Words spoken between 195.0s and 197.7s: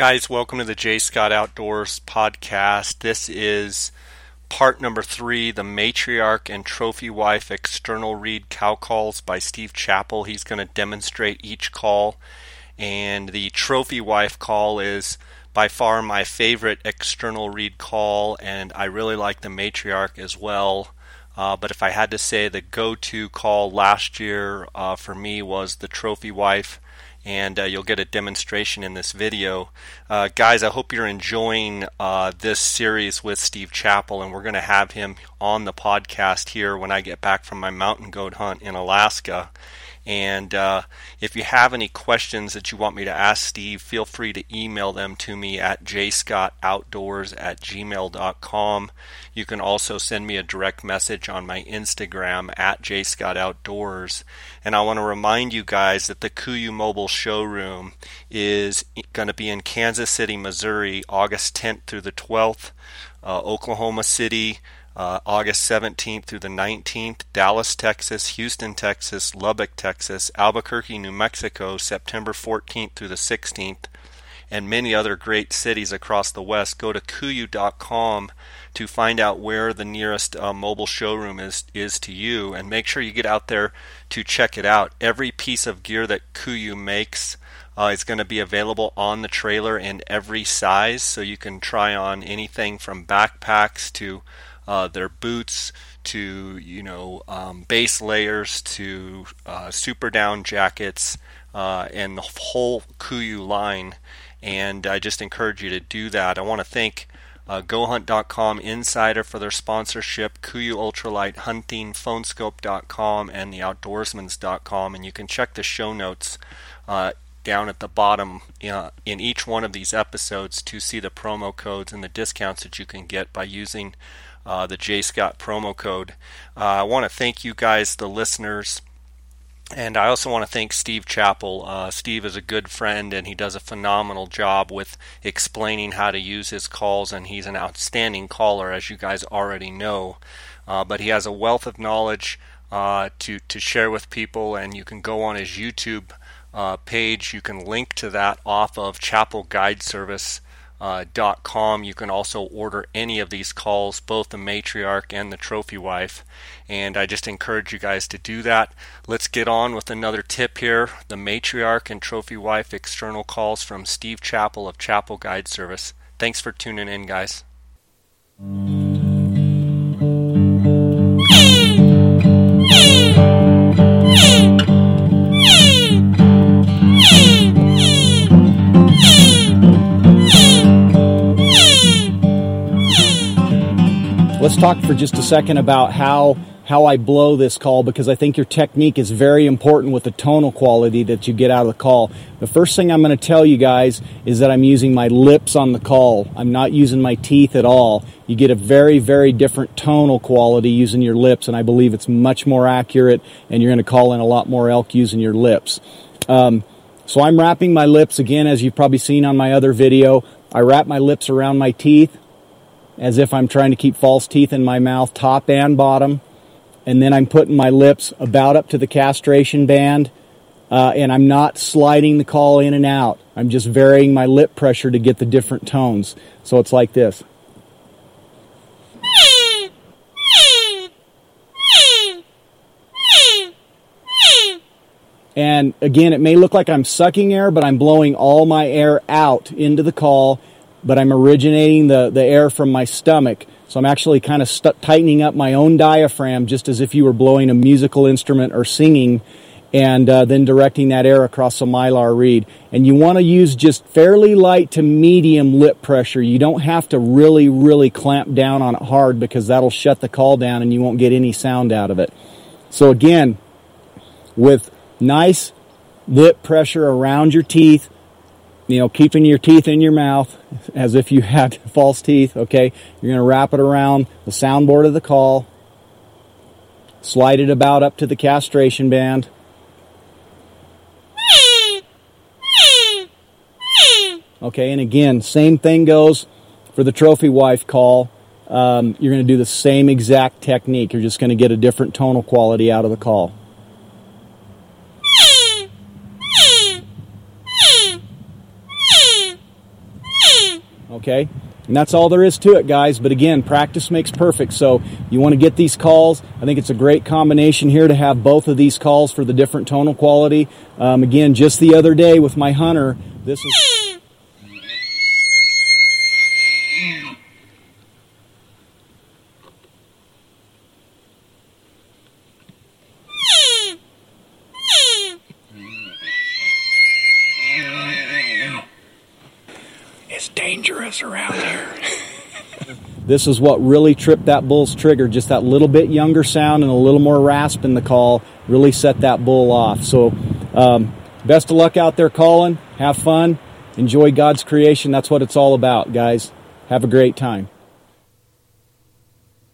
lips on the call. I'm not using my teeth at